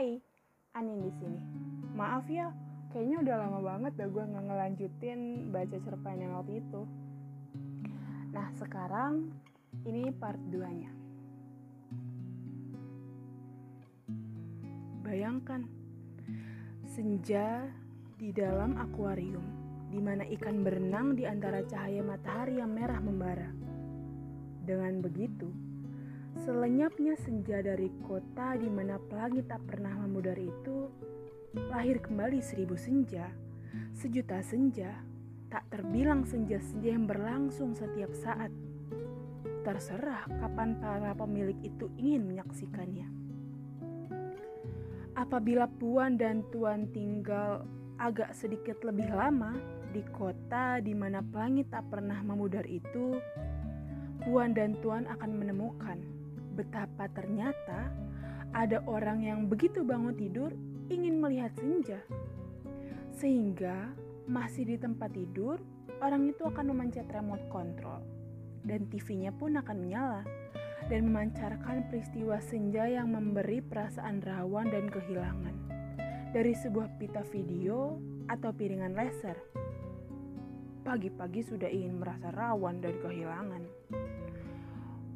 [0.00, 0.16] Hai,
[0.80, 1.36] Anin di sini.
[1.92, 2.48] Maaf ya,
[2.88, 5.20] kayaknya udah lama banget dah gue nggak ngelanjutin
[5.52, 6.88] baca cerpen yang waktu itu.
[8.32, 9.28] Nah, sekarang
[9.84, 10.88] ini part 2-nya.
[15.04, 15.68] Bayangkan,
[16.88, 17.68] senja
[18.16, 19.44] di dalam akuarium,
[19.92, 23.52] di mana ikan berenang di antara cahaya matahari yang merah membara.
[24.64, 25.52] Dengan begitu,
[26.40, 30.88] Selenyapnya senja dari kota di mana pelangi tak pernah memudar itu,
[31.68, 33.28] lahir kembali seribu senja,
[33.92, 35.04] sejuta senja,
[35.52, 38.48] tak terbilang senja-senja yang berlangsung setiap saat.
[39.68, 43.04] Terserah kapan para pemilik itu ingin menyaksikannya.
[45.20, 47.68] Apabila puan dan tuan tinggal
[48.00, 49.60] agak sedikit lebih lama
[49.92, 53.20] di kota di mana pelangi tak pernah memudar itu,
[54.24, 56.19] puan dan tuan akan menemukan
[56.54, 57.90] betapa ternyata
[58.50, 60.50] ada orang yang begitu bangun tidur
[60.90, 62.02] ingin melihat senja.
[63.14, 63.94] Sehingga
[64.26, 65.62] masih di tempat tidur,
[66.02, 68.02] orang itu akan memencet remote control
[68.66, 70.22] dan TV-nya pun akan menyala
[70.90, 75.54] dan memancarkan peristiwa senja yang memberi perasaan rawan dan kehilangan
[76.34, 79.38] dari sebuah pita video atau piringan laser.
[80.80, 83.62] Pagi-pagi sudah ingin merasa rawan dan kehilangan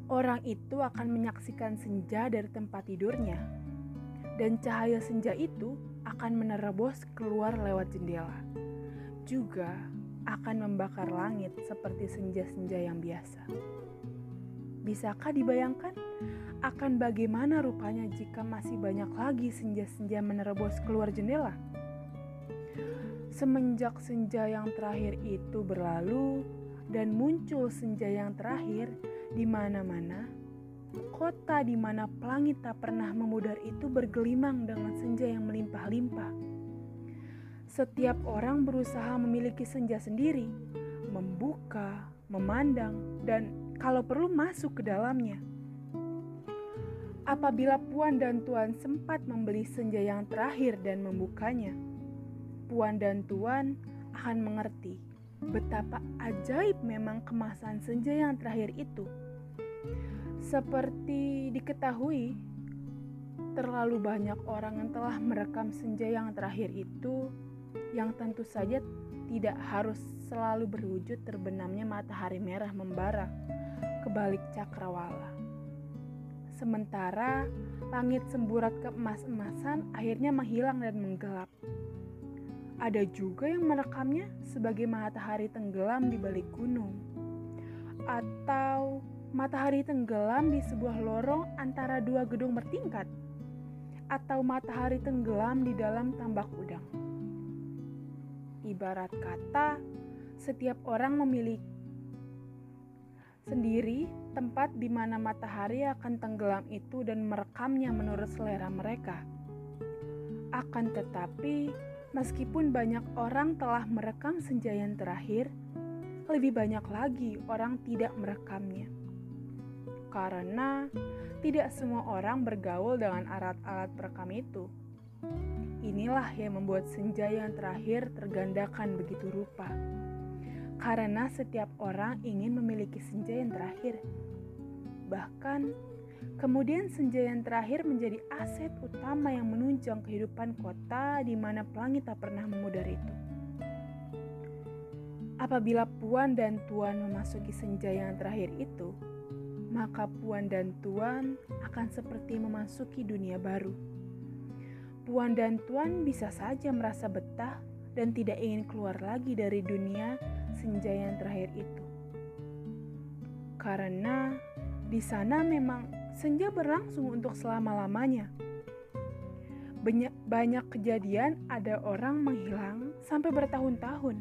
[0.09, 3.37] orang itu akan menyaksikan senja dari tempat tidurnya,
[4.37, 5.73] dan cahaya senja itu
[6.05, 8.37] akan menerobos keluar lewat jendela.
[9.25, 9.73] Juga
[10.25, 13.45] akan membakar langit seperti senja-senja yang biasa.
[14.85, 15.97] Bisakah dibayangkan
[16.61, 21.53] akan bagaimana rupanya jika masih banyak lagi senja-senja menerobos keluar jendela?
[23.33, 26.45] Semenjak senja yang terakhir itu berlalu
[26.89, 28.93] dan muncul senja yang terakhir,
[29.33, 30.29] di mana-mana,
[31.11, 36.31] kota di mana pelangi tak pernah memudar itu bergelimang dengan senja yang melimpah-limpah.
[37.67, 40.47] Setiap orang berusaha memiliki senja sendiri,
[41.11, 45.41] membuka, memandang, dan kalau perlu masuk ke dalamnya.
[47.25, 51.73] Apabila Puan dan Tuan sempat membeli senja yang terakhir dan membukanya,
[52.69, 53.75] Puan dan Tuan
[54.13, 59.07] akan mengerti betapa ajaib memang kemasan senja yang terakhir itu.
[60.39, 62.37] Seperti diketahui,
[63.55, 67.31] terlalu banyak orang yang telah merekam senja yang terakhir itu,
[67.95, 68.83] yang tentu saja
[69.25, 69.97] tidak harus
[70.29, 73.31] selalu berwujud terbenamnya matahari merah membara
[74.05, 75.33] ke balik cakrawala.
[76.55, 77.49] Sementara
[77.91, 81.49] langit semburat keemas-emasan akhirnya menghilang dan menggelap.
[82.75, 86.91] Ada juga yang merekamnya sebagai matahari tenggelam di balik gunung,
[88.03, 88.99] atau
[89.31, 93.07] matahari tenggelam di sebuah lorong antara dua gedung bertingkat,
[94.11, 96.83] atau matahari tenggelam di dalam tambak udang.
[98.67, 99.79] Ibarat kata,
[100.35, 101.75] setiap orang memiliki
[103.45, 109.21] sendiri tempat di mana matahari akan tenggelam itu dan merekamnya menurut selera mereka.
[110.49, 111.69] Akan tetapi,
[112.15, 115.51] meskipun banyak orang telah merekam senja yang terakhir,
[116.31, 118.87] lebih banyak lagi orang tidak merekamnya
[120.15, 120.87] karena
[121.43, 124.71] tidak semua orang bergaul dengan alat-alat perekam itu.
[125.83, 129.67] Inilah yang membuat senja yang terakhir tergandakan begitu rupa.
[130.79, 133.99] Karena setiap orang ingin memiliki senja yang terakhir.
[135.11, 135.61] Bahkan,
[136.35, 142.21] kemudian senja yang terakhir menjadi aset utama yang menunjang kehidupan kota di mana pelangi tak
[142.21, 143.13] pernah memudar itu.
[145.35, 148.95] Apabila puan dan tuan memasuki senja yang terakhir itu,
[149.67, 151.35] maka puan dan tuan
[151.67, 153.75] akan seperti memasuki dunia baru.
[155.03, 157.59] Puan dan tuan bisa saja merasa betah
[157.93, 160.15] dan tidak ingin keluar lagi dari dunia
[160.55, 161.83] senja yang terakhir itu.
[163.59, 164.31] Karena
[164.87, 168.31] di sana memang senja berlangsung untuk selama-lamanya.
[170.25, 174.17] Banyak, kejadian ada orang menghilang sampai bertahun-tahun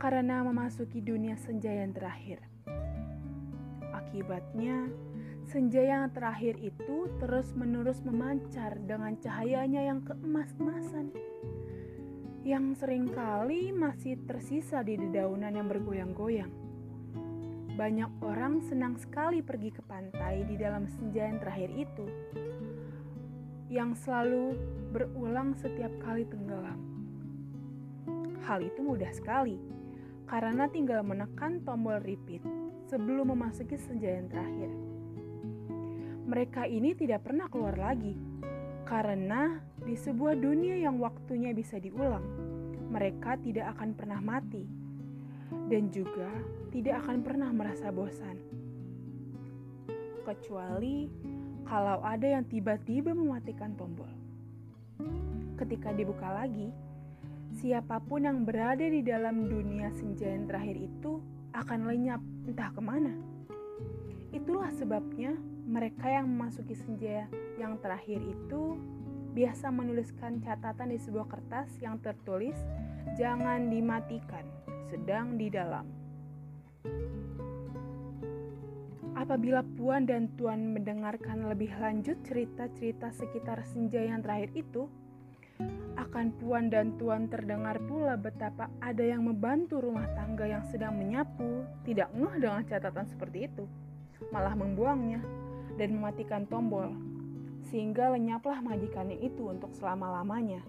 [0.00, 2.40] karena memasuki dunia senja yang terakhir.
[3.92, 4.88] Akibatnya,
[5.44, 11.12] senja yang terakhir itu terus-menerus memancar dengan cahayanya yang keemas-emasan.
[12.46, 16.67] Yang sering kali masih tersisa di dedaunan yang bergoyang-goyang.
[17.78, 22.06] Banyak orang senang sekali pergi ke pantai di dalam senja yang terakhir itu,
[23.70, 24.58] yang selalu
[24.90, 26.82] berulang setiap kali tenggelam.
[28.42, 29.62] Hal itu mudah sekali,
[30.26, 32.42] karena tinggal menekan tombol repeat
[32.90, 34.74] sebelum memasuki senja yang terakhir.
[36.26, 38.18] Mereka ini tidak pernah keluar lagi
[38.88, 42.24] Karena di sebuah dunia yang waktunya bisa diulang,
[42.88, 44.87] mereka tidak akan pernah mati
[45.68, 46.28] dan juga
[46.72, 48.36] tidak akan pernah merasa bosan.
[50.24, 51.08] Kecuali
[51.64, 54.08] kalau ada yang tiba-tiba mematikan tombol.
[55.56, 56.72] Ketika dibuka lagi,
[57.56, 61.20] siapa pun yang berada di dalam dunia senja yang terakhir itu
[61.56, 63.12] akan lenyap entah ke mana.
[64.32, 65.32] Itulah sebabnya
[65.68, 67.28] mereka yang memasuki senja
[67.60, 68.76] yang terakhir itu
[69.36, 72.56] biasa menuliskan catatan di sebuah kertas yang tertulis
[73.16, 74.44] jangan dimatikan,
[74.88, 75.86] sedang di dalam.
[79.18, 84.86] Apabila Puan dan Tuan mendengarkan lebih lanjut cerita-cerita sekitar senja yang terakhir itu,
[85.98, 91.66] akan Puan dan Tuan terdengar pula betapa ada yang membantu rumah tangga yang sedang menyapu
[91.82, 93.66] tidak ngeh dengan catatan seperti itu,
[94.30, 95.18] malah membuangnya
[95.74, 96.94] dan mematikan tombol,
[97.68, 100.62] sehingga lenyaplah majikannya itu untuk selama-lamanya.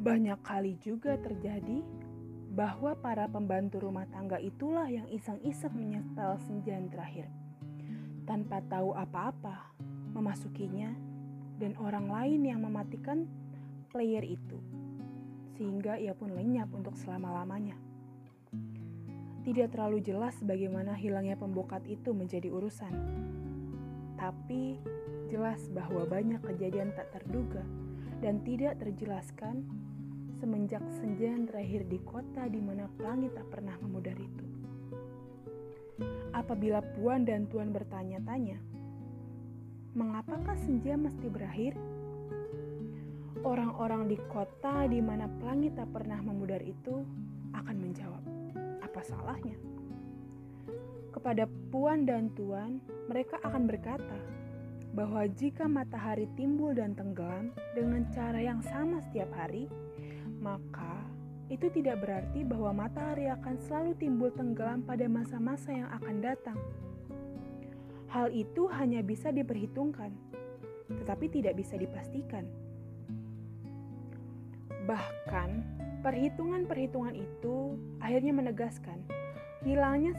[0.00, 1.84] Banyak kali juga terjadi
[2.50, 7.30] bahwa para pembantu rumah tangga itulah yang iseng-iseng menyetel senja terakhir,
[8.26, 9.70] tanpa tahu apa-apa,
[10.10, 10.90] memasukinya,
[11.62, 13.30] dan orang lain yang mematikan
[13.94, 14.58] player itu,
[15.54, 17.78] sehingga ia pun lenyap untuk selama-lamanya.
[19.46, 22.92] Tidak terlalu jelas bagaimana hilangnya pembokat itu menjadi urusan,
[24.18, 24.82] tapi
[25.30, 27.62] jelas bahwa banyak kejadian tak terduga
[28.18, 29.64] dan tidak terjelaskan
[30.40, 34.46] semenjak senja yang terakhir di kota di mana pelangi tak pernah memudar itu.
[36.32, 38.56] Apabila Puan dan Tuan bertanya-tanya,
[39.92, 41.76] mengapakah senja mesti berakhir?
[43.44, 47.04] Orang-orang di kota di mana pelangi tak pernah memudar itu
[47.52, 48.24] akan menjawab,
[48.80, 49.60] apa salahnya?
[51.12, 52.80] Kepada Puan dan Tuan,
[53.12, 54.16] mereka akan berkata
[54.96, 59.70] bahwa jika matahari timbul dan tenggelam dengan cara yang sama setiap hari,
[60.40, 61.04] maka
[61.52, 66.58] itu tidak berarti bahwa matahari akan selalu timbul tenggelam pada masa-masa yang akan datang.
[68.10, 70.10] Hal itu hanya bisa diperhitungkan,
[70.90, 72.48] tetapi tidak bisa dipastikan.
[74.88, 75.50] Bahkan,
[76.02, 78.98] perhitungan-perhitungan itu akhirnya menegaskan
[79.60, 80.16] hilangnya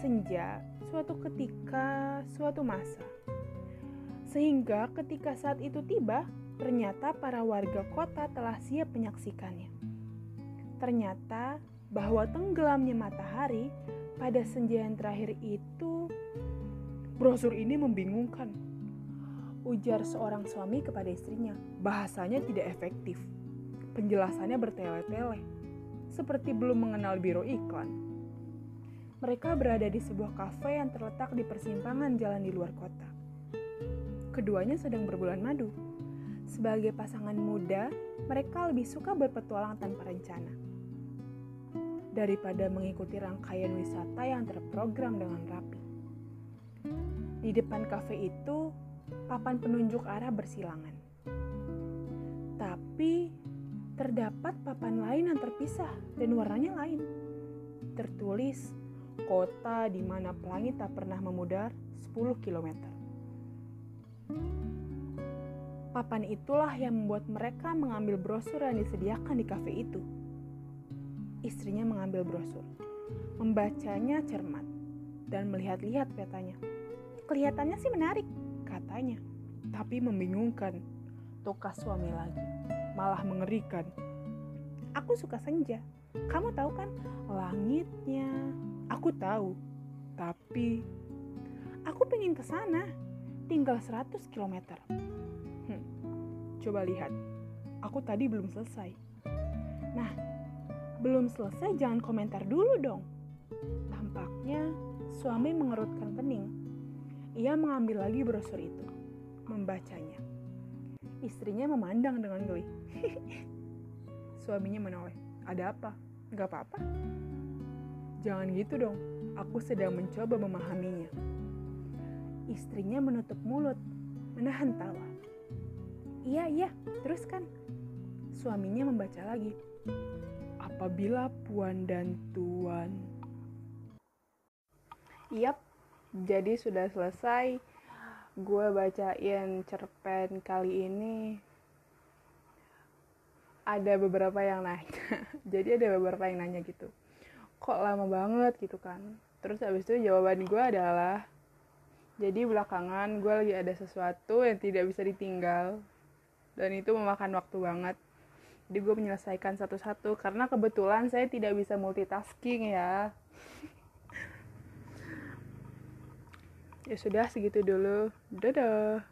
[0.00, 3.04] senja suatu ketika, suatu masa.
[4.28, 6.24] Sehingga ketika saat itu tiba,
[6.58, 9.70] ternyata para warga kota telah siap menyaksikannya.
[10.82, 13.72] Ternyata bahwa tenggelamnya matahari
[14.18, 16.10] pada senja yang terakhir itu
[17.16, 18.50] brosur ini membingungkan.
[19.64, 21.52] Ujar seorang suami kepada istrinya,
[21.82, 23.20] bahasanya tidak efektif
[23.98, 25.42] Penjelasannya bertele-tele,
[26.14, 27.90] seperti belum mengenal biro iklan.
[29.18, 33.08] Mereka berada di sebuah kafe yang terletak di persimpangan jalan di luar kota.
[34.30, 35.74] Keduanya sedang berbulan madu.
[36.48, 37.92] Sebagai pasangan muda,
[38.24, 40.68] mereka lebih suka berpetualang tanpa rencana
[42.16, 45.80] daripada mengikuti rangkaian wisata yang terprogram dengan rapi.
[47.38, 48.74] Di depan kafe itu,
[49.30, 50.96] papan penunjuk arah bersilangan.
[52.58, 53.30] Tapi
[53.94, 56.98] terdapat papan lain yang terpisah dan warnanya lain.
[57.94, 58.74] Tertulis,
[59.30, 61.70] kota di mana pelangi tak pernah memudar
[62.02, 62.68] 10 km.
[65.98, 69.98] Papan itulah yang membuat mereka mengambil brosur yang disediakan di kafe itu.
[71.42, 72.62] Istrinya mengambil brosur,
[73.42, 74.62] membacanya cermat,
[75.26, 76.54] dan melihat-lihat petanya.
[77.26, 78.22] Kelihatannya sih menarik,
[78.62, 79.18] katanya,
[79.74, 80.78] tapi membingungkan.
[81.42, 82.46] Tukar suami lagi
[82.94, 83.82] malah mengerikan.
[84.94, 85.82] Aku suka senja.
[86.30, 86.94] Kamu tahu kan
[87.26, 88.30] langitnya?
[88.86, 89.58] Aku tahu.
[90.14, 90.78] Tapi
[91.82, 92.86] aku pengen ke sana.
[93.50, 94.78] Tinggal 100 km.
[96.58, 97.12] Coba lihat.
[97.86, 98.90] Aku tadi belum selesai.
[99.94, 100.10] Nah,
[100.98, 103.02] belum selesai jangan komentar dulu dong.
[103.90, 104.66] Tampaknya
[105.14, 106.46] suami mengerutkan kening.
[107.38, 108.86] Ia mengambil lagi brosur itu,
[109.46, 110.18] membacanya.
[111.22, 112.66] Istrinya memandang dengan geli.
[114.42, 115.14] Suaminya menoleh.
[115.46, 115.90] Ada apa?
[116.34, 116.78] Gak apa-apa.
[118.26, 118.98] Jangan gitu dong.
[119.38, 121.10] Aku sedang mencoba memahaminya.
[122.50, 123.78] Istrinya menutup mulut,
[124.34, 125.07] menahan tawa.
[126.26, 126.68] Iya, iya,
[127.06, 127.46] teruskan.
[128.38, 129.54] Suaminya membaca lagi.
[130.58, 132.90] Apabila puan dan tuan.
[135.30, 135.60] Yap,
[136.26, 137.60] jadi sudah selesai.
[138.38, 141.38] Gue bacain cerpen kali ini.
[143.68, 144.88] Ada beberapa yang nanya.
[145.52, 146.88] Jadi ada beberapa yang nanya gitu.
[147.60, 149.20] Kok lama banget gitu kan?
[149.44, 151.28] Terus habis itu jawaban gue adalah
[152.18, 155.78] jadi belakangan gue lagi ada sesuatu yang tidak bisa ditinggal
[156.58, 157.96] dan itu memakan waktu banget.
[158.68, 160.18] Jadi gue menyelesaikan satu-satu.
[160.18, 163.14] Karena kebetulan saya tidak bisa multitasking ya.
[166.84, 168.10] Ya sudah segitu dulu.
[168.34, 169.06] Dadah